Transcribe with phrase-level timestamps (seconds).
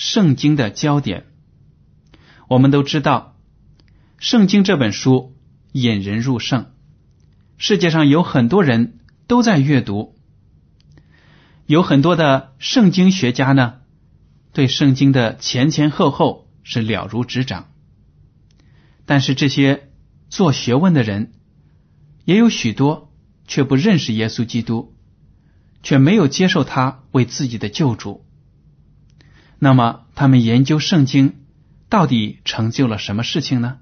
[0.00, 1.26] 圣经的焦点。
[2.48, 3.36] 我们都知道，
[4.18, 5.36] 圣经这本书
[5.72, 6.72] 引人入胜，
[7.58, 10.16] 世界上有很多人都在阅读，
[11.66, 13.80] 有很多的圣经学家呢，
[14.54, 17.70] 对圣经的前前后后是了如指掌。
[19.04, 19.90] 但是这些
[20.30, 21.32] 做学问的人，
[22.24, 23.08] 也有许多。
[23.50, 24.94] 却不认识耶稣基督，
[25.82, 28.24] 却没有接受他为自己的救主。
[29.60, 31.36] 那么，他们研究圣经
[31.88, 33.78] 到底成就了什么事情呢？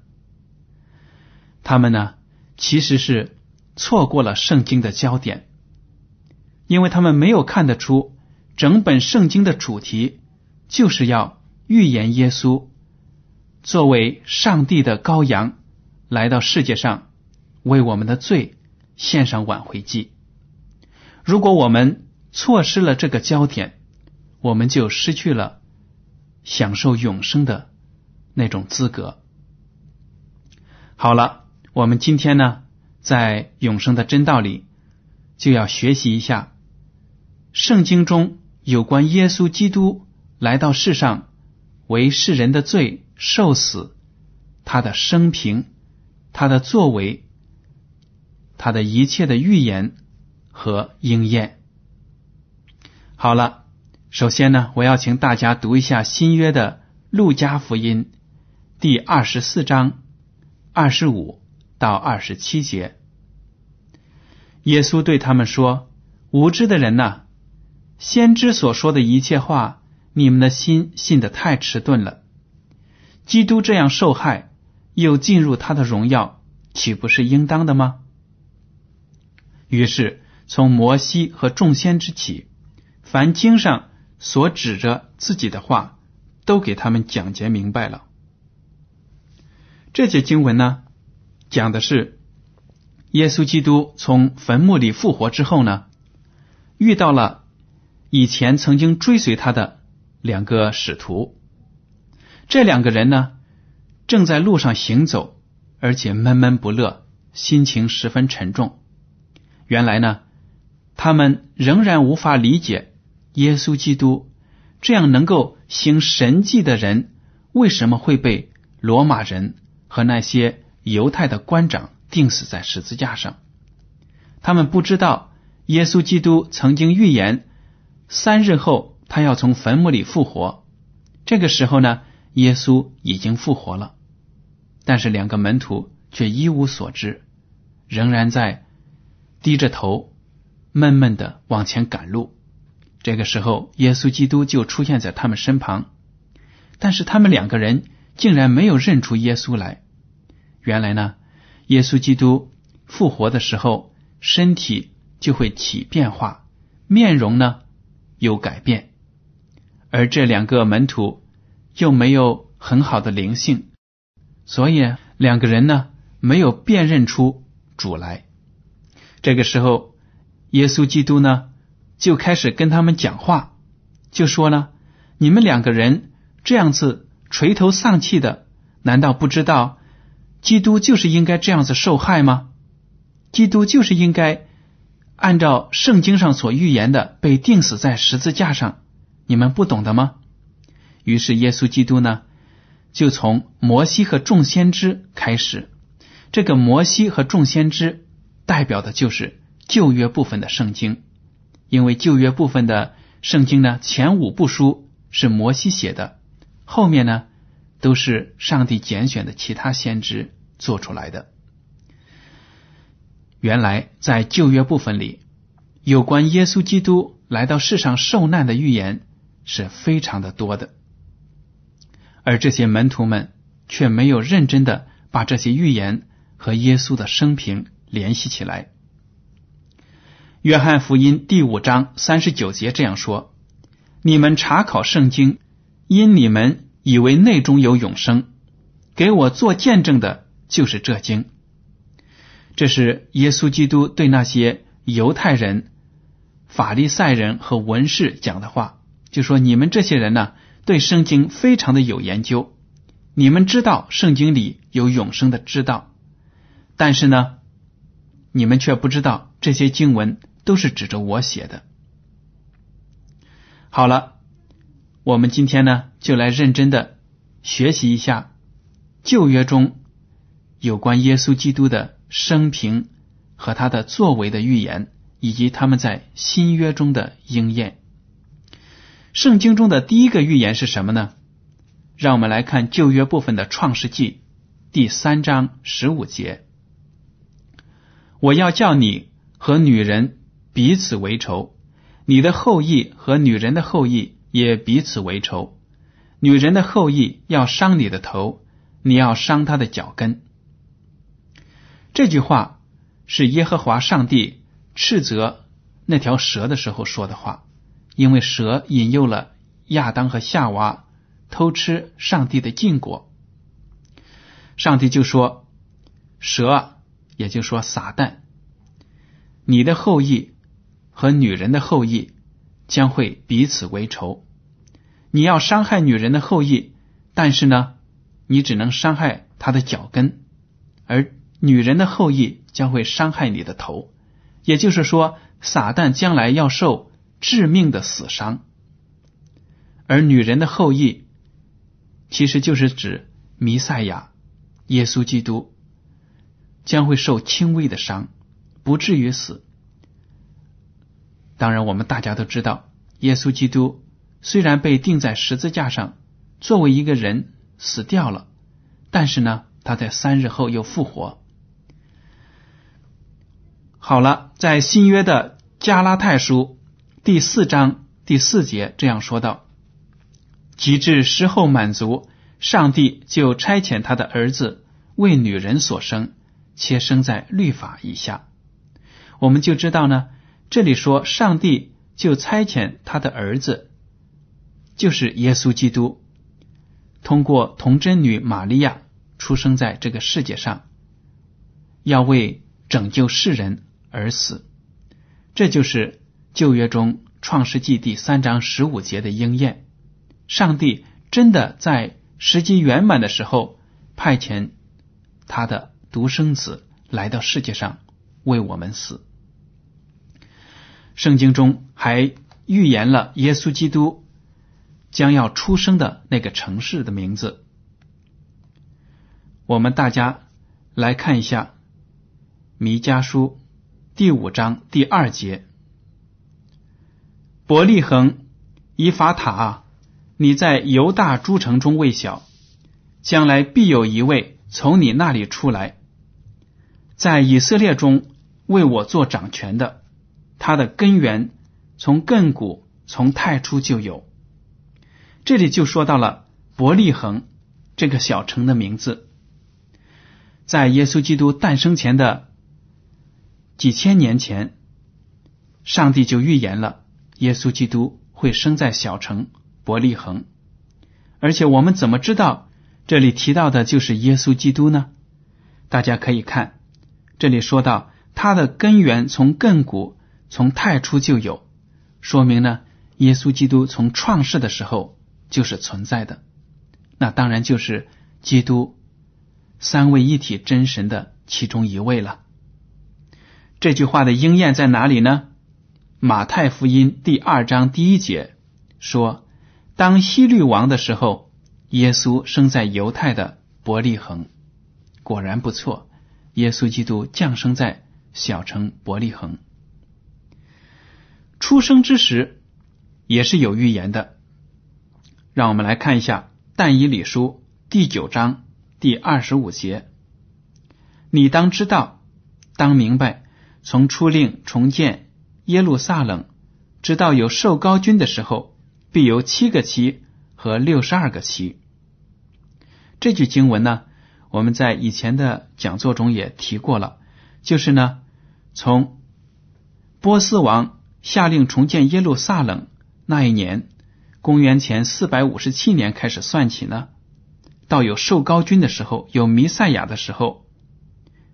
[1.63, 2.13] 他们呢，
[2.57, 3.35] 其实是
[3.75, 5.47] 错过了圣经的焦点，
[6.67, 8.15] 因为他们没有看得出
[8.55, 10.19] 整本圣经的主题
[10.67, 12.67] 就是要预言耶稣
[13.63, 15.57] 作为上帝的羔羊
[16.09, 17.07] 来到世界上
[17.63, 18.53] 为我们的罪。
[18.99, 20.11] 献上挽回祭。
[21.23, 23.79] 如果我们错失了这个焦点，
[24.41, 25.58] 我们就失去了
[26.43, 27.69] 享受永生的
[28.33, 29.21] 那种资格。
[30.95, 32.63] 好了，我们今天呢，
[32.99, 34.65] 在永生的真道里，
[35.37, 36.53] 就要学习一下
[37.51, 40.05] 圣经中有关耶稣基督
[40.37, 41.29] 来到世上
[41.87, 43.95] 为世人的罪受死，
[44.65, 45.65] 他的生平，
[46.33, 47.25] 他的作为。
[48.61, 49.95] 他的一切的预言
[50.51, 51.61] 和应验。
[53.15, 53.63] 好了，
[54.09, 56.81] 首先呢，我要请大家读一下新约的
[57.11, 58.11] 路加福音
[58.79, 59.99] 第二十四章
[60.73, 61.43] 二十五
[61.77, 62.95] 到二十七节。
[64.63, 65.91] 耶稣对他们说
[66.31, 67.21] ：“无知的人呐，
[67.99, 69.83] 先知所说的一切话，
[70.13, 72.21] 你们的心信的太迟钝了。
[73.27, 74.49] 基督这样受害，
[74.95, 76.41] 又进入他的荣耀，
[76.73, 77.99] 岂不是应当的吗？”
[79.69, 82.47] 于是，从摩西和众先之起，
[83.03, 83.88] 凡经上
[84.19, 85.97] 所指着自己的话，
[86.45, 88.03] 都给他们讲解明白了。
[89.93, 90.83] 这节经文呢，
[91.49, 92.19] 讲的是
[93.11, 95.85] 耶稣基督从坟墓里复活之后呢，
[96.77, 97.45] 遇到了
[98.09, 99.79] 以前曾经追随他的
[100.21, 101.39] 两个使徒。
[102.47, 103.31] 这两个人呢，
[104.05, 105.41] 正在路上行走，
[105.79, 108.79] 而且闷闷不乐，心情十分沉重。
[109.67, 110.19] 原来呢，
[110.95, 112.88] 他们仍然无法理解
[113.39, 114.29] 耶稣基督
[114.81, 117.11] 这样能够行神迹的人
[117.51, 119.55] 为什么会被罗马人
[119.87, 123.37] 和那些犹太的官长钉死在十字架上。
[124.41, 125.31] 他们不知道
[125.65, 127.45] 耶稣基督曾经预言
[128.07, 130.65] 三日后他要从坟墓里复活。
[131.25, 132.01] 这个时候呢，
[132.33, 133.93] 耶稣已经复活了，
[134.85, 137.23] 但是两个门徒却一无所知，
[137.87, 138.65] 仍然在。
[139.41, 140.11] 低着头，
[140.73, 142.35] 闷闷的往前赶路。
[143.01, 145.85] 这个时候，耶稣基督就出现在他们身旁，
[146.79, 147.83] 但是他们两个人
[148.15, 149.81] 竟然没有认出耶稣来。
[150.61, 151.15] 原来呢，
[151.67, 152.51] 耶稣基督
[152.85, 154.91] 复活的时候，身体
[155.21, 156.45] 就会起变化，
[156.87, 157.61] 面容呢
[158.17, 158.89] 有改变，
[159.89, 161.23] 而这两个门徒
[161.77, 163.67] 又没有很好的灵性，
[164.45, 165.87] 所以两个人呢
[166.19, 167.45] 没有辨认出
[167.77, 168.25] 主来。
[169.21, 169.95] 这个时候，
[170.49, 171.48] 耶稣基督呢
[171.99, 173.53] 就开始跟他们讲话，
[174.09, 174.69] 就说呢
[175.19, 176.11] ：“你们两个人
[176.43, 178.47] 这样子垂头丧气的，
[178.81, 179.77] 难道不知道
[180.41, 182.47] 基督就是应该这样子受害吗？
[183.31, 184.47] 基督就是应该
[185.17, 188.79] 按照圣经上所预言的被钉死在十字架上，
[189.27, 190.15] 你们不懂的吗？
[191.03, 192.21] 于是耶稣基督呢，
[192.93, 195.69] 就从摩西和众先知开始。
[196.31, 198.05] 这个摩西和众先知
[198.45, 201.01] 代表的就是旧约部分的圣经，
[201.69, 206.19] 因为旧约部分的圣经呢，前五部书是摩西写的，
[206.65, 207.25] 后面呢
[207.79, 211.29] 都是上帝拣选的其他先知做出来的。
[213.39, 215.19] 原来在旧约部分里，
[215.83, 219.01] 有关耶稣基督来到世上受难的预言
[219.45, 220.73] 是非常的多的，
[222.23, 223.31] 而这些门徒们
[223.67, 226.03] 却没有认真的把这些预言。
[226.41, 228.69] 和耶稣的生平联系起来。
[230.41, 233.35] 约翰福音第五章三十九节这样说
[234.01, 235.37] ：“你们查考圣经，
[235.87, 238.23] 因你们以为内中有永生，
[238.95, 241.25] 给我做见证的，就是这经。”
[242.55, 245.71] 这是耶稣基督对那些犹太人、
[246.47, 248.77] 法利赛人和文士讲的话，
[249.09, 250.31] 就说：“你们这些人呢，
[250.63, 252.55] 对圣经非常的有研究，
[253.13, 255.91] 你们知道圣经里有永生的知道。”
[256.77, 257.38] 但是呢，
[258.31, 261.63] 你们却不知道这些经文都是指着我写的。
[263.69, 264.13] 好了，
[265.03, 266.97] 我们今天呢就来认真的
[267.41, 268.31] 学习一下
[269.03, 269.77] 旧约中
[270.59, 272.89] 有关耶稣基督的生平
[273.35, 277.77] 和他的作为的预言，以及他们在新约中的应验。
[279.13, 281.13] 圣经中的第一个预言是什么呢？
[281.95, 284.21] 让我们来看旧约部分的创世纪
[284.71, 286.45] 第三章十五节。
[288.19, 290.17] 我要叫你和女人
[290.51, 291.55] 彼此为仇，
[292.05, 295.57] 你的后裔和女人的后裔也彼此为仇。
[296.19, 298.43] 女人的后裔要伤你的头，
[298.81, 300.21] 你要伤他的脚跟。
[301.93, 302.59] 这句话
[303.07, 304.41] 是耶和华上帝
[304.75, 305.45] 斥责
[305.85, 307.45] 那条蛇的时候说的话，
[307.95, 309.31] 因为蛇引诱了
[309.67, 310.83] 亚当和夏娃
[311.29, 313.09] 偷吃上帝的禁果。
[314.57, 315.47] 上帝就说
[316.19, 316.75] ：“蛇。”
[317.19, 318.19] 也就是说，撒旦，
[319.43, 320.35] 你的后裔
[320.89, 322.13] 和女人的后裔
[322.69, 324.25] 将会彼此为仇。
[325.11, 326.71] 你要伤害女人的后裔，
[327.13, 327.73] 但是呢，
[328.25, 330.21] 你只能伤害她的脚跟，
[330.85, 333.93] 而女人的后裔将会伤害你的头。
[334.45, 338.45] 也就是说，撒旦将来要受致命的死伤，
[339.87, 341.03] 而女人的后裔
[342.09, 344.11] 其实就是指弥赛亚
[344.67, 345.53] 耶稣基督。
[346.69, 348.09] 将会受轻微的伤，
[348.61, 349.43] 不至于死。
[351.35, 352.69] 当然，我们大家都知道，
[352.99, 353.83] 耶稣基督
[354.21, 355.97] 虽然被钉在十字架上，
[356.39, 358.27] 作为一个人死掉了，
[358.91, 361.19] 但是呢，他在三日后又复活。
[363.79, 366.59] 好了，在新约的加拉太书
[367.03, 369.47] 第四章第四节这样说道
[370.55, 372.07] ：“及至时候满足，
[372.39, 374.63] 上帝就差遣他的儿子
[374.95, 376.11] 为女人所生。”
[376.59, 378.27] 且生在律法以下，
[379.19, 380.09] 我们就知道呢。
[380.49, 383.71] 这里说上帝就差遣他的儿子，
[384.75, 386.03] 就是耶稣基督，
[387.01, 388.81] 通过童贞女玛利亚
[389.17, 390.65] 出生在这个世界上，
[391.83, 394.45] 要为拯救世人而死。
[395.33, 396.01] 这就是
[396.33, 399.65] 旧约中创世纪第三章十五节的应验。
[400.27, 403.59] 上帝真的在时机圆满的时候
[403.95, 404.49] 派遣
[405.25, 405.71] 他的。
[405.91, 407.79] 独生子来到世界上
[408.23, 409.03] 为我们死。
[410.95, 412.13] 圣经中还
[412.45, 414.05] 预言了耶稣基督
[414.91, 417.45] 将要出生的那个城市的名字。
[419.45, 420.19] 我们大家
[420.75, 421.53] 来看一下
[422.57, 423.39] 弥迦书
[423.95, 425.45] 第五章第二节：
[427.47, 428.19] 伯利恒
[428.75, 429.63] 以法塔，
[430.17, 432.21] 你在犹大诸城中未小，
[433.01, 435.78] 将来必有一位从你那里出来。
[436.99, 438.07] 在以色列中
[438.45, 439.83] 为我做掌权的，
[440.37, 441.29] 他的根源
[441.77, 444.05] 从亘古从太初就有。
[445.23, 446.25] 这里就说到了
[446.57, 447.23] 伯利恒
[447.77, 449.07] 这个小城的名字，
[450.45, 452.27] 在耶稣基督诞生前的
[453.57, 454.57] 几千年前，
[455.63, 456.81] 上帝就预言了
[457.19, 459.27] 耶稣基督会生在小城
[459.63, 460.25] 伯利恒。
[461.21, 462.49] 而且我们怎么知道
[462.87, 464.89] 这里提到的就是耶稣基督呢？
[465.69, 466.58] 大家可以看。
[467.19, 469.97] 这里说到它的根源从亘古
[470.29, 471.45] 从太初就有，
[472.01, 472.61] 说明呢，
[472.97, 474.97] 耶稣基督从创世的时候
[475.29, 476.23] 就是存在的。
[476.97, 477.87] 那当然就是
[478.21, 478.77] 基督
[479.59, 482.21] 三位一体真神的其中一位了。
[483.59, 485.23] 这句话的应验在哪里呢？
[485.99, 488.37] 马太福音第二章第一节
[488.79, 489.25] 说
[489.75, 491.29] ：“当希律王的时候，
[491.67, 494.27] 耶稣生在犹太的伯利恒。”
[495.03, 495.88] 果然不错，
[496.39, 499.37] 耶稣基督降生在小城伯利恒。
[501.39, 502.41] 出生之时
[503.07, 504.15] 也是有预言的。
[505.33, 508.45] 让我们来看一下《但以理书》第九章
[508.79, 509.89] 第二十五节
[511.11, 512.01] ：“你当知道，
[512.55, 513.23] 当明白，
[513.61, 515.05] 从出令重建。”
[515.45, 516.25] 耶路撒冷，
[516.83, 518.55] 直到有受高君的时候，
[518.91, 520.03] 必有七个期
[520.35, 521.59] 和六十二个期。
[522.99, 523.83] 这句经文呢，
[524.29, 526.97] 我们在以前的讲座中也提过了，
[527.41, 527.99] 就是呢，
[528.53, 528.97] 从
[530.01, 532.67] 波斯王下令重建耶路撒冷
[533.05, 533.69] 那一年，
[534.21, 536.89] 公元前四百五十七年开始算起呢，
[537.67, 540.45] 到有受高君的时候，有弥赛亚的时候，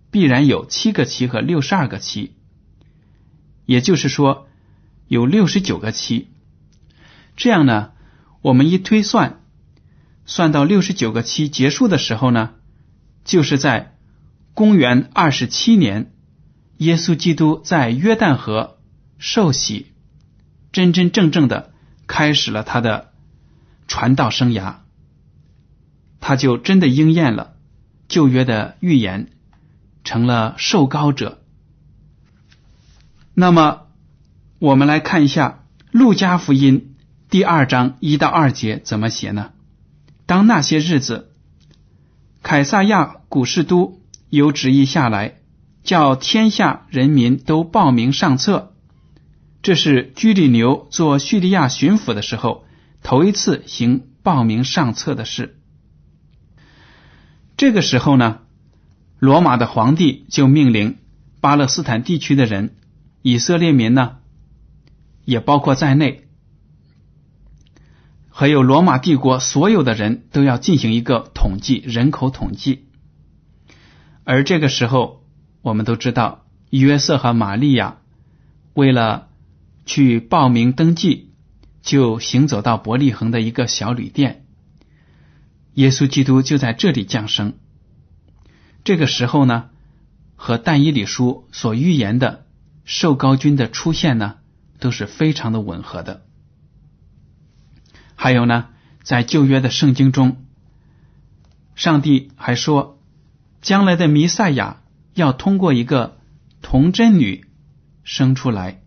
[0.10, 2.36] 必然有七个旗和六十二个旗。
[3.66, 4.48] 也就是说，
[5.08, 6.30] 有六十九个期。
[7.36, 7.92] 这样呢，
[8.42, 9.42] 我们一推算，
[10.26, 12.52] 算到六十九个期结束的时候呢，
[13.26, 13.98] 就是在
[14.54, 16.14] 公元二十七年，
[16.78, 18.78] 耶稣基督在约旦河
[19.18, 19.88] 受洗，
[20.72, 21.74] 真真正正的
[22.08, 23.12] 开始了他的
[23.88, 24.76] 传道生涯，
[26.22, 27.56] 他就真的应验了
[28.08, 29.32] 旧约的预言，
[30.04, 31.42] 成了受膏者。
[33.34, 33.88] 那么，
[34.60, 36.96] 我们来看一下《路加福音》
[37.30, 39.52] 第二章一到二节怎么写呢？
[40.26, 41.34] 当那些日子，
[42.46, 45.38] 凯撒亚古士都有旨意下来，
[45.84, 48.76] 叫天下人民都报名上册。
[49.64, 52.66] 这是居里牛做叙利亚巡抚的时候
[53.02, 55.58] 头一次行报名上册的事。
[57.58, 58.42] 这个时候呢，
[59.18, 61.00] 罗马的皇帝就命令
[61.42, 62.76] 巴勒斯坦地区的人。
[63.24, 64.18] 以色列民呢，
[65.24, 66.25] 也包括在内，
[68.38, 72.90] 还有罗马帝国所有的人都要进行一个统计，人口统计。
[74.26, 75.24] 而这个时候，
[75.62, 78.00] 我们都知道，约瑟和玛利亚
[78.74, 79.30] 为了
[79.86, 81.32] 去报名登记，
[81.82, 84.46] 就行走到伯利恒的一个小旅店。
[85.76, 87.54] 耶稣基督就在这里降生。
[88.84, 89.70] 这个时候呢，
[90.36, 92.46] 和但以理书所预言的。
[92.84, 94.36] 受高君的出现呢，
[94.82, 96.25] 都是非常的吻合的。
[98.26, 98.70] 还有呢，
[99.04, 100.38] 在旧约的圣经中，
[101.76, 103.00] 上帝还说，
[103.62, 104.82] 将来的弥赛亚
[105.14, 106.18] 要通过一个
[106.64, 107.46] 童贞女
[108.04, 108.82] 生出来。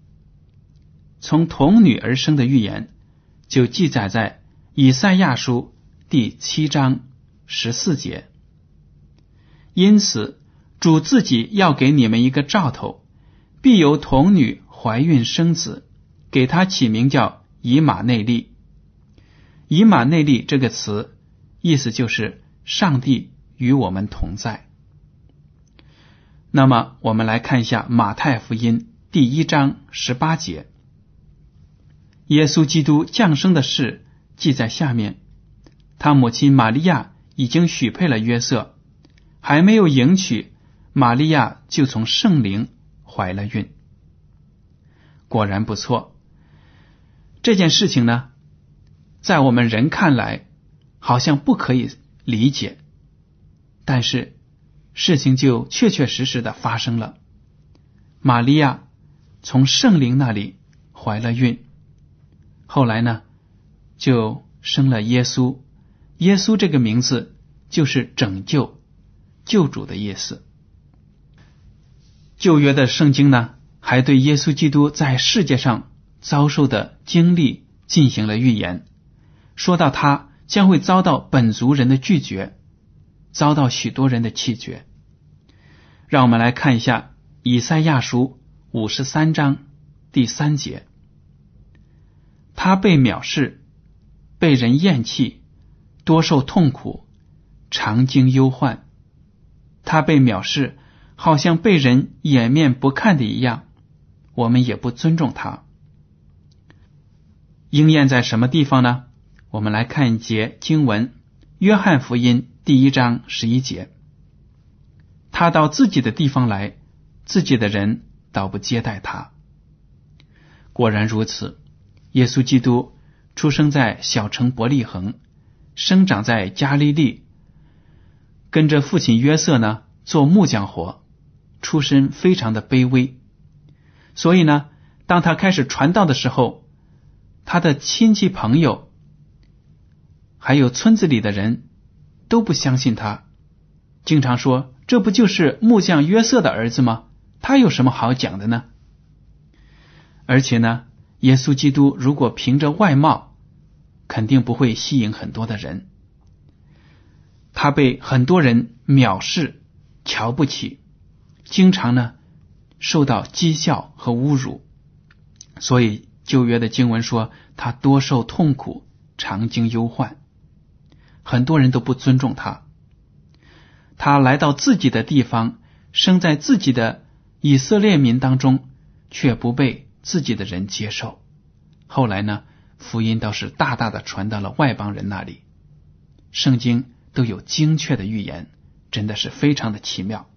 [1.21, 2.89] 从童女而生的预言，
[3.47, 4.41] 就记载在
[4.75, 5.73] 以赛亚书
[6.09, 6.99] 第七章
[7.47, 8.27] 十四节。
[9.73, 10.41] 因此，
[10.81, 13.05] 主自己要给你们一个兆头。
[13.63, 15.87] 必由童女怀孕生子，
[16.33, 18.48] 给他起名叫以马内利。
[19.69, 21.15] 以马内利这个词，
[21.61, 24.67] 意思就是上帝与我们同在。
[26.51, 30.67] 那么，我们来看一下马太福音第一章十八节，
[32.27, 34.05] 耶稣基督降生的事
[34.37, 35.21] 记在下面。
[35.99, 38.75] 他母亲玛利亚已经许配了约瑟，
[39.41, 40.53] 还没有迎娶，
[40.93, 42.69] 玛利亚就从圣灵。
[43.11, 43.73] 怀了孕，
[45.27, 46.15] 果然不错。
[47.43, 48.29] 这件事情呢，
[49.21, 50.47] 在我们人看来
[50.99, 51.91] 好像不可以
[52.25, 52.79] 理解，
[53.85, 54.37] 但是
[54.95, 57.17] 事情就确确实实的发生了。
[58.21, 58.85] 玛利亚
[59.43, 60.57] 从圣灵那里
[60.93, 61.65] 怀了孕，
[62.67, 63.23] 后来呢，
[63.97, 65.59] 就生了耶稣。
[66.19, 67.37] 耶稣这个名字
[67.71, 68.81] 就是拯救、
[69.45, 70.45] 救主的意思。
[72.37, 78.85] 旧约的圣经呢，还对耶稣基督在世界上遭受的经历进行了预言，
[79.59, 82.57] 说到他将会遭到本族人的拒绝，
[83.33, 84.87] 遭到许多人的弃绝。
[86.07, 87.11] 让我们来看一下
[87.43, 88.39] 以赛亚书
[88.71, 89.67] 五十三章
[90.13, 90.87] 第三节：
[92.55, 93.65] 他被藐视，
[94.39, 95.43] 被人厌弃，
[96.05, 97.09] 多受痛苦，
[97.69, 98.87] 常经忧患。
[99.83, 100.79] 他被藐视。
[101.21, 103.65] 好像被人掩面不看的一样，
[104.37, 105.65] 我们也不尊重他。
[107.71, 109.07] 应验在什么地方呢？
[109.51, 111.07] 我们来看一节经文：
[111.57, 113.89] 《约翰福音》第一章十一节。
[115.33, 116.77] 他到自己的地方来，
[117.25, 119.31] 自己的人倒不接待他。
[120.75, 121.59] 果然如此，
[122.13, 122.93] 耶稣基督
[123.37, 125.15] 出生在小城伯利恒，
[125.75, 127.25] 生长在加利利，
[128.51, 131.03] 跟着父亲约瑟呢做木匠活，
[131.63, 133.17] 出身非常的卑微。
[134.15, 134.67] 所以呢，
[135.07, 136.69] 当他开始传道的时候，
[137.47, 138.88] 他的亲戚朋友
[140.39, 141.69] 还有村子里的人
[142.29, 143.25] 都不相信他，
[144.05, 147.05] 经常说：“这不就是木匠约瑟的儿子吗？
[147.41, 148.65] 他有什么好讲的呢？”
[150.27, 150.85] 而且呢，
[151.21, 153.35] 耶稣基督如果凭着外貌，
[154.07, 155.89] 肯定不会吸引很多的人。
[157.53, 159.63] 他被很多人藐视、
[160.05, 160.81] 瞧不起，
[161.45, 162.15] 经常呢
[162.79, 164.65] 受到讥笑和侮辱。
[165.59, 170.19] 所以旧约的经文说他多受痛苦，常经忧患，
[171.31, 172.63] 很多人都不尊重他。
[173.97, 175.59] 他来到自己的地方，
[175.93, 177.03] 生在自己的
[177.41, 178.69] 以色列民当中，
[179.11, 179.85] 却不被。
[180.01, 181.21] 自己的人接受，
[181.87, 182.45] 后来呢，
[182.79, 185.43] 福音倒是大大的传到了外邦人那里。
[186.31, 188.49] 圣经都有精确的预言，
[188.91, 190.31] 真的是非常的奇妙。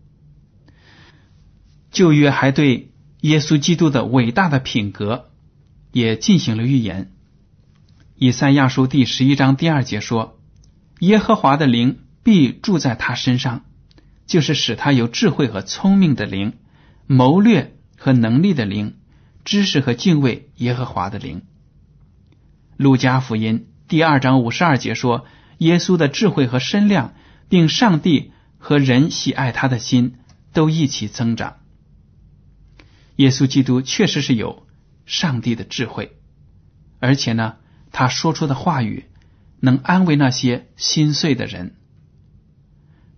[1.91, 5.29] 旧约还对耶稣基督的伟大的品格
[5.93, 7.13] 也进行了预言。
[8.15, 10.37] 以赛亚书第十一章第二节说
[11.01, 13.65] ：“耶和华的灵必住在他身上，
[14.25, 16.53] 就是使他有智慧和聪明的灵，
[17.05, 18.97] 谋略和能力的灵。”
[19.43, 21.41] 知识和敬畏耶和华的灵。
[22.77, 25.25] 路加福音第二章五十二节说
[25.57, 27.15] ：“耶稣的智慧和身量，
[27.49, 30.19] 并上帝和人喜爱他的心，
[30.53, 31.55] 都一起增长。”
[33.17, 34.67] 耶稣基督确实是有
[35.07, 36.15] 上帝的智慧，
[36.99, 37.55] 而且呢，
[37.91, 39.05] 他说出的话语
[39.61, 41.77] 能安慰那些心碎的人。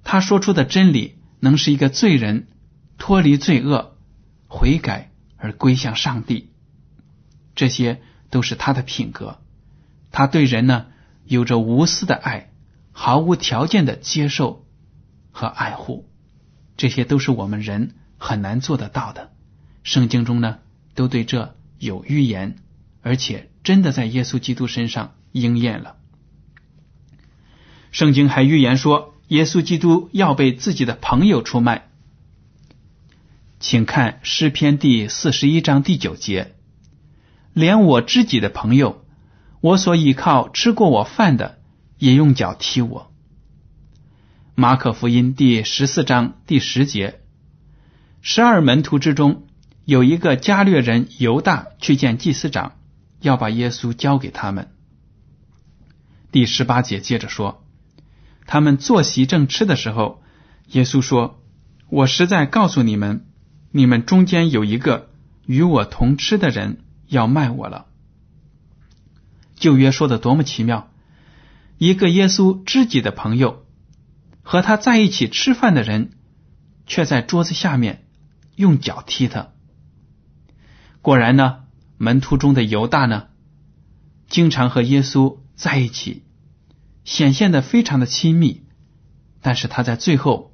[0.04, 2.48] 他说出的真理能使一个罪人
[3.00, 3.98] 脱离罪恶、
[4.48, 5.10] 悔改。
[5.36, 6.54] 而归向上帝，
[7.54, 9.42] 这些都是他的品格。
[10.10, 10.86] 他对人呢
[11.26, 12.54] 有着无私的爱，
[12.94, 14.66] 毫无条件的接受
[15.32, 16.10] 和爱护，
[16.78, 19.34] 这些都是我们人很难做得到的。
[19.84, 20.60] 圣经中呢
[20.96, 22.56] 都对这有预言，
[23.02, 25.98] 而且真的在耶稣基督身上应验了。
[27.94, 31.90] 圣经还预言说，耶稣基督要被自己的朋友出卖。
[33.60, 36.56] 请看诗篇第四十一章第九节，
[37.54, 39.06] 连我知己的朋友，
[39.62, 41.60] 我所倚靠吃过我饭的，
[42.00, 43.14] 也用脚踢我。
[44.56, 47.22] 马可福音第十四章第十节，
[48.24, 49.46] 十二门徒之中
[49.86, 52.74] 有一个加略人犹大去见祭司长，
[53.22, 54.72] 要把耶稣交给他们。
[56.32, 57.63] 第十八节接着说，
[58.54, 60.22] 他们坐席正吃的时候，
[60.68, 61.42] 耶稣说
[61.90, 63.26] ：“我实在告诉你们。”
[63.76, 65.10] 你们中间有一个
[65.48, 67.88] 与我同吃的人要卖我了。
[69.56, 70.92] 旧约说的多么奇妙！
[71.80, 73.66] 一个耶稣知己的朋友
[74.44, 76.12] 和他在一起吃饭的人，
[76.86, 78.06] 却在桌子下面
[78.56, 79.48] 用脚踢他。
[81.02, 81.64] 果然呢，
[81.98, 83.30] 门徒中的犹大呢，
[84.28, 86.22] 经常和耶稣在一起，
[87.04, 88.64] 显现的非常的亲密，
[89.42, 90.54] 但是他在最后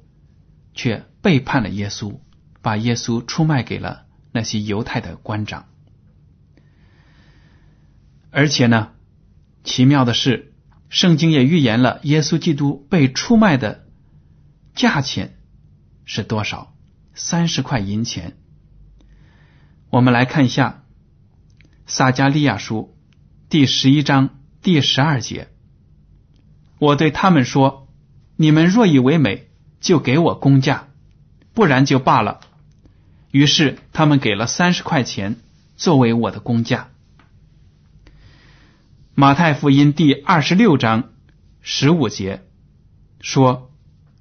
[0.74, 2.20] 却背叛了耶稣。
[2.62, 5.64] 把耶稣出卖给了那些犹太的官长，
[8.30, 8.90] 而且呢，
[9.64, 10.52] 奇妙的是，
[10.90, 13.86] 圣经也预言了耶稣基督被出卖的
[14.74, 15.38] 价钱
[16.04, 16.76] 是多少？
[17.14, 18.36] 三十块银钱。
[19.88, 20.84] 我们来看一下
[21.86, 22.94] 撒加利亚书
[23.48, 25.48] 第十一章第十二节
[26.80, 27.86] ：“我对他们说，
[28.36, 29.48] 你们若以为美，
[29.80, 30.86] 就给我工价；
[31.54, 32.40] 不然就罢了。”
[33.30, 35.36] 于是他们给了三十块钱
[35.76, 36.88] 作为我的工价。
[39.14, 41.10] 马太福音第二十六章
[41.60, 42.42] 十五节
[43.20, 43.70] 说：“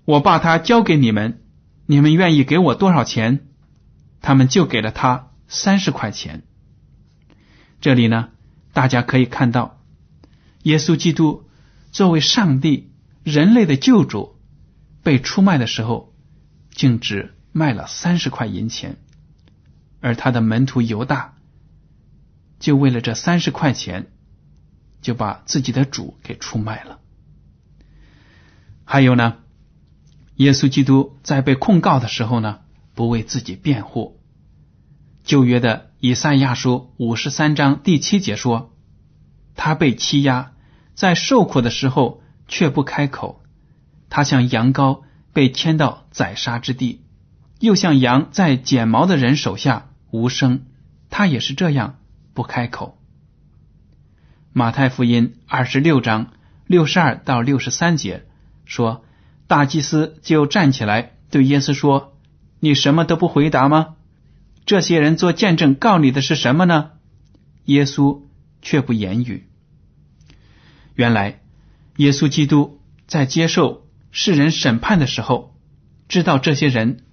[0.03, 1.41] 我把他交给你们，
[1.85, 3.47] 你们愿意给我多少钱？”
[4.21, 6.43] 他们就给了他三十块钱。
[7.79, 8.29] 这里呢，
[8.73, 9.79] 大家可以看到，
[10.63, 11.45] 耶稣基督
[11.91, 12.91] 作为上帝、
[13.23, 14.35] 人类的救主，
[15.03, 16.13] 被出卖的时候，
[16.71, 17.35] 竟只。
[17.51, 18.97] 卖了三十块银钱，
[20.01, 21.33] 而他的门徒犹大
[22.59, 24.11] 就为了这三十块钱，
[25.01, 26.99] 就把自己的主给出卖了。
[28.85, 29.37] 还有呢，
[30.35, 32.59] 耶稣基督在被控告的时候呢，
[32.93, 34.21] 不为自己辩护。
[35.23, 38.77] 旧约的以赛亚书五十三章第七节说，
[39.55, 40.53] 他被欺压，
[40.99, 43.41] 在受苦的时候却不开口，
[44.09, 47.05] 他像羊羔被牵到宰杀之地。
[47.61, 50.65] 又像羊在剪毛的人手下无声，
[51.09, 51.99] 他也是这样
[52.33, 52.99] 不开口。
[54.51, 56.33] 马太福音二十六章
[56.67, 58.25] 六十二到六十三节
[58.65, 59.05] 说，
[59.47, 62.17] 大祭司就站起来对耶稣说
[62.59, 63.95] ：“你什么都不回答吗？
[64.65, 66.91] 这些人做见证告你的是什么呢？”
[67.63, 68.23] 耶稣
[68.61, 69.48] 却不言语。
[70.99, 71.39] 原来，
[71.95, 75.55] 耶稣基督在接受世人审判的时候，
[76.09, 77.05] 知道这些人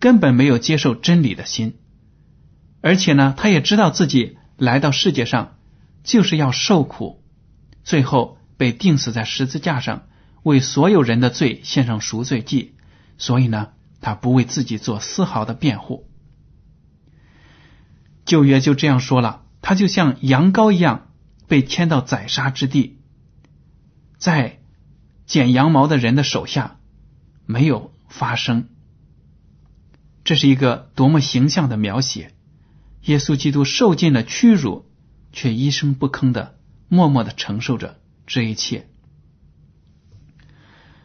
[0.00, 1.76] 根本没有接受真理的心，
[2.80, 5.56] 而且呢，他也知道自己来到世界上
[6.02, 7.22] 就是要受苦，
[7.84, 8.36] 最后。
[8.56, 10.08] 被钉死在十字架上，
[10.42, 12.74] 为所有人的罪献上赎罪祭，
[13.16, 13.68] 所以呢，
[14.00, 16.08] 他不为自己做丝毫的辩护。
[18.24, 21.12] 旧约就这样说了，他就像羊羔一样
[21.46, 22.97] 被牵到宰杀之地，
[24.18, 24.58] 在
[25.26, 26.76] 剪羊毛的人的手下
[27.46, 28.68] 没有发声。
[30.24, 32.34] 这是一个多么形象的描写！
[33.04, 34.84] 耶稣基督受尽了屈辱，
[35.32, 37.98] 却一声不吭的默默的承受着。
[38.26, 38.86] 这一切，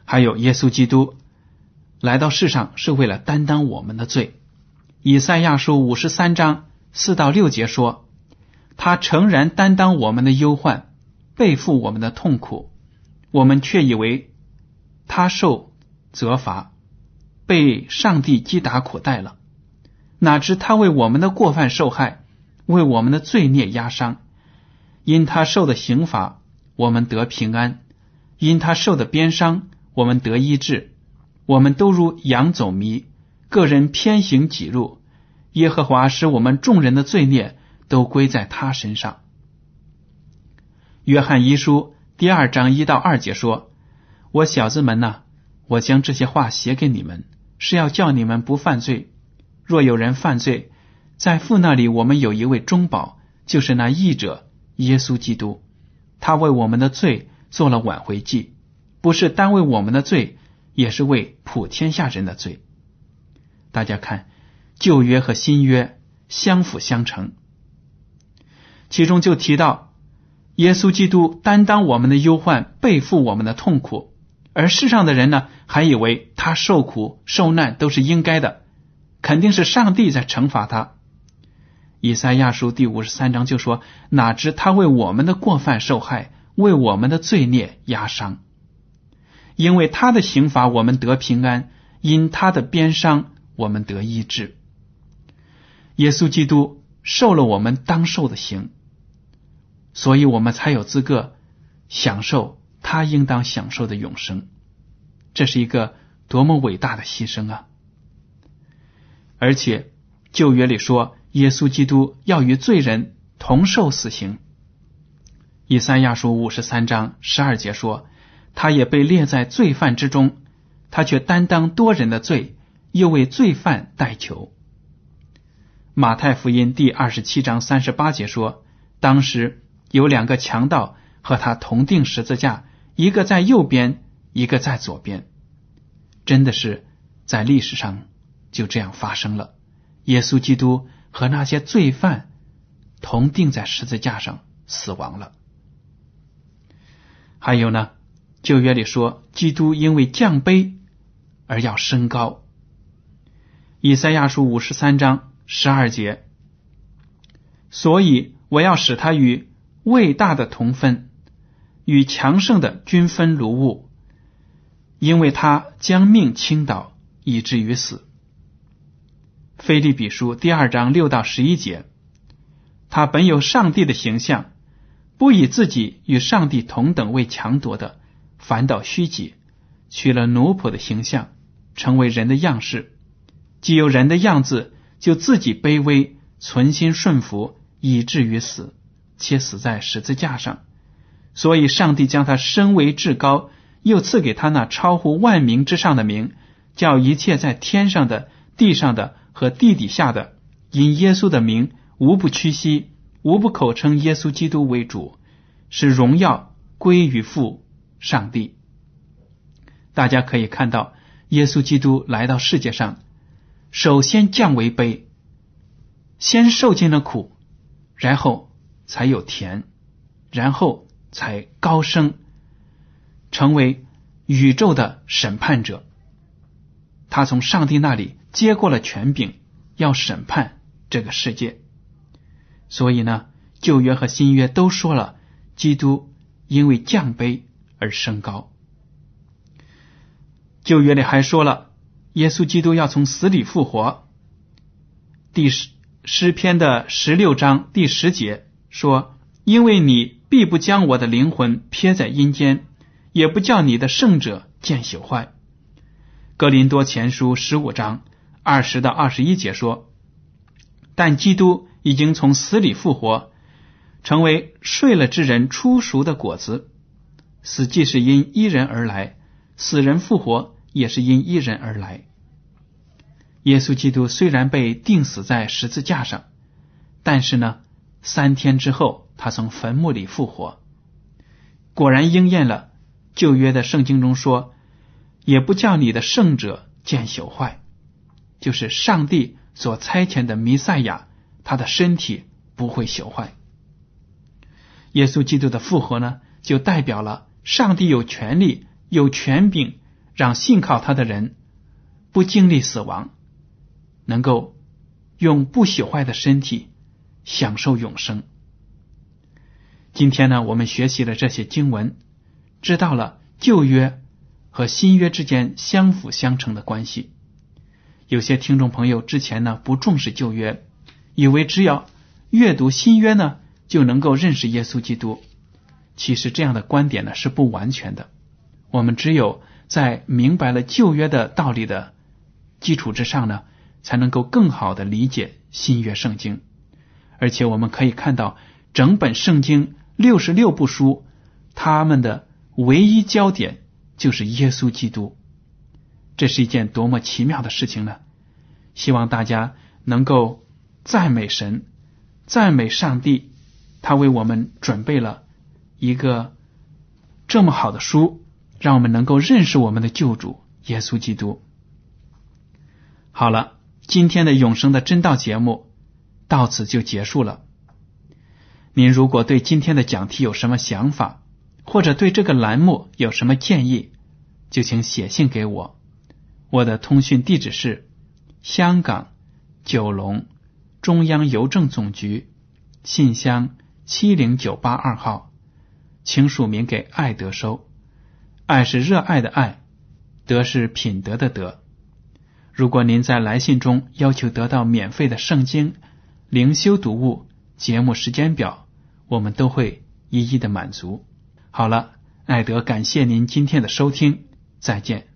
[0.04, 1.15] 还有耶稣基督
[2.02, 4.41] 来到世上是为了担当我们的罪。
[5.02, 8.10] 以赛亚书五十三章四到六节说
[8.76, 10.91] ：“他诚然担当我们的忧患，
[11.38, 12.72] 背负我们的痛苦，
[13.34, 14.32] 我们却以为
[15.08, 15.74] 他受
[16.12, 16.72] 责罚，
[17.48, 19.36] 被上帝击打苦待了。
[20.19, 22.24] 哪知他为我们的过犯受害，
[22.67, 24.22] 为我们的罪孽压伤。
[25.04, 26.39] 因他受的刑罚。”
[26.76, 27.82] 我们得平安，
[28.39, 30.96] 因他受的鞭伤，我们得医治。
[31.46, 33.06] 我们都如羊走迷，
[33.48, 35.00] 个人偏行己路。
[35.52, 39.19] 耶和华使我们众人的罪孽都归在他身上。
[41.04, 43.71] 约翰一书第二章一到二节说
[44.32, 45.21] ：“我小子们呐，
[45.67, 47.26] 我将这些话写给你们，
[47.58, 49.12] 是要叫你们不犯罪。
[49.63, 50.71] 若有人犯罪，
[51.17, 55.63] 在父那里，我们有一位中保，就是那义者耶稣基督。”
[56.19, 58.54] 他为我们的罪做了挽回祭，
[59.02, 60.38] 不是单为我们的罪，
[60.73, 62.63] 也是为普天下人的罪。
[63.71, 64.30] 大家看，
[64.80, 65.99] 旧约和新约
[66.30, 67.34] 相辅相成，
[68.89, 69.83] 其中就提到
[70.56, 74.13] 耶稣基督担当我们的忧患，背负我们的痛苦，
[74.54, 78.62] 而世上的人呢，还以为他受苦受难都是应该的，
[79.22, 80.92] 肯定是上帝在惩罚他。
[82.02, 88.39] 以赛亚书第五十三章就说：“哪知他为我们的过犯受害，为我们的罪孽压伤。
[89.56, 91.70] 因为他的刑罚，我们得平安；
[92.02, 94.58] 因他的鞭伤，我们得医治。
[95.96, 98.72] 耶稣基督受了我们当受的刑，
[99.93, 101.36] 所以我们才有资格
[101.89, 104.47] 享受他应当享受的永生。
[105.34, 105.95] 这是一个
[106.27, 107.67] 多么伟大的牺牲啊！
[109.39, 109.91] 而且
[110.32, 114.38] 旧约里说。”耶稣基督要与罪人同受死刑。
[115.65, 118.06] 以赛亚书五十三章十二节说
[118.53, 120.38] ：“他也被列在罪犯之中，
[120.91, 122.56] 他却担当多人的罪，
[122.91, 124.53] 又为罪犯代求。”
[125.95, 128.63] 马太福音第二十七章三十八节说
[129.01, 129.62] ：“当时
[129.93, 134.03] 有两个强盗和他同定十字架，一个在右边，
[134.34, 135.25] 一个在左边。”
[136.25, 136.86] 真的是
[137.25, 138.03] 在历史上
[138.51, 139.56] 就这样发生了。
[140.03, 140.89] 耶稣基督。
[141.15, 142.32] 和那些罪犯
[142.99, 145.34] 同钉在十字架上死亡了。
[147.38, 147.91] 还有呢，
[148.41, 150.73] 旧约里说，基督因为降卑
[151.45, 152.43] 而要升高。
[153.79, 156.23] 以赛亚书五十三章十二节，
[157.69, 159.49] 所以我要使他与
[159.84, 161.10] 伟大的同分，
[161.86, 163.89] 与强盛的均分如物，
[165.00, 168.08] 因为他将命倾倒，以至于死。
[169.58, 171.86] 菲利比书第二章六到十一节，
[172.89, 174.52] 他本有上帝的形象，
[175.17, 178.00] 不以自己与上帝同等为强夺的，
[178.38, 179.34] 反倒虚己，
[179.89, 181.34] 取了奴仆的形象，
[181.76, 182.98] 成为人的样式。
[183.60, 188.74] 既有人的样子，就自己卑微，存心顺服，以至于死，
[189.17, 190.60] 且死在十字架上。
[191.34, 193.49] 所以，上帝将他升为至高，
[193.82, 196.34] 又赐给他那超乎万名之上的名，
[196.76, 199.15] 叫一切在天上的、地上的。
[199.36, 200.34] 和地底下的，
[200.69, 202.91] 因耶稣的名，无不屈膝，
[203.23, 205.17] 无不口称耶稣基督为主，
[205.71, 207.65] 使荣耀归于父
[207.99, 208.54] 上帝。
[209.95, 210.93] 大家可以看到，
[211.30, 212.99] 耶稣基督来到世界上，
[213.71, 215.06] 首先降为卑，
[216.19, 217.32] 先受尽了苦，
[217.95, 218.52] 然后
[218.86, 219.63] 才有甜，
[220.32, 222.15] 然后才高升，
[223.32, 223.86] 成为
[224.26, 225.86] 宇宙的审判者。
[227.10, 228.17] 他从上帝那里。
[228.34, 229.36] 接过了权柄，
[229.76, 231.60] 要审判这个世界。
[232.67, 233.28] 所以呢，
[233.60, 235.17] 旧约和新约都说了，
[235.56, 236.12] 基督
[236.48, 237.43] 因为降卑
[237.78, 238.52] 而升高。
[240.63, 241.69] 旧约里还说了，
[242.13, 244.10] 耶稣基督要从死里复活。
[245.32, 245.69] 第十
[246.04, 252.65] 诗篇的十六章第十节说：“因为你必不将我的灵魂撇在阴间，
[253.12, 255.31] 也不叫你的圣者见朽坏。”
[256.38, 258.01] 格林多前书十五章
[258.41, 259.91] 二十到二十一节说
[260.95, 263.29] ：“但基督已经从死里复活，
[264.03, 266.67] 成为睡了之人出熟的果子。
[267.43, 269.17] 死既是因一人而来，
[269.55, 272.05] 死人复活也是因一人而来。
[273.43, 276.23] 耶稣基督虽然被钉死在十字架上，
[277.03, 277.59] 但是呢，
[278.04, 280.60] 三天之后他从坟墓里复活，
[281.74, 282.70] 果然应验了
[283.16, 284.52] 旧约的圣经中说。”
[285.26, 287.62] 也不叫你的圣者见朽坏，
[288.42, 291.08] 就是上帝所差遣的弥赛亚，
[291.46, 292.26] 他的身体
[292.58, 293.34] 不会朽坏。
[294.92, 299.80] 耶稣基督的复活呢，就代表了上帝有权利、有权柄，
[300.13, 301.38] 让信靠他的人
[302.12, 303.12] 不经历死亡，
[304.04, 304.58] 能够
[305.18, 306.68] 用不朽坏的身体
[307.23, 308.23] 享受永生。
[309.93, 311.95] 今天呢，我们学习了这些经文，
[312.62, 313.99] 知道了旧约。
[314.55, 317.12] 和新约之间相辅相成的关系。
[318.07, 320.63] 有些听众朋友之前呢不重视旧约，
[321.15, 321.88] 以为只要
[322.29, 325.23] 阅读新约呢就能够认识耶稣基督。
[325.95, 328.12] 其实这样的观点呢是不完全的。
[328.69, 331.95] 我们只有在明白了旧约的道理的
[332.59, 333.45] 基础之上呢，
[333.81, 336.41] 才能够更好的理解新约圣经。
[337.19, 338.38] 而且我们可以看到，
[338.73, 341.06] 整本圣经六十六部书，
[341.56, 343.60] 他们的唯一焦点。
[343.95, 345.15] 就是耶稣基督，
[346.17, 347.97] 这是一件多么奇妙的事情呢！
[348.73, 349.54] 希望大家
[349.86, 350.43] 能够
[350.84, 351.63] 赞美神，
[352.26, 353.30] 赞美上帝，
[353.84, 355.21] 他为我们准备了
[355.78, 356.34] 一个
[357.28, 358.26] 这么好的书，
[358.60, 361.43] 让我们能够认识我们的救主耶稣基督。
[363.12, 363.54] 好了，
[363.86, 365.67] 今天的永生的真道节目
[366.34, 367.41] 到此就结束了。
[368.74, 371.22] 您如果对今天的讲题有什么想法？
[371.63, 373.91] 或者对这个栏目有什么建议，
[374.50, 375.80] 就请写信给我。
[376.50, 377.88] 我的通讯地址是
[378.41, 379.12] 香港
[379.63, 380.26] 九龙
[380.82, 382.32] 中央邮政总局
[382.84, 385.32] 信箱七零九八二号，
[386.04, 387.69] 请署名给爱德收。
[388.48, 389.62] 爱是热爱的爱，
[390.26, 391.62] 德是品德的德。
[392.52, 395.76] 如果您在来信中要求得到免费的圣经
[396.34, 398.65] 灵修读物、节目时间表，
[399.08, 401.06] 我们都会一一的满足。
[401.52, 401.91] 好了，
[402.26, 404.24] 艾德，感谢您今天的收听，
[404.60, 405.12] 再见。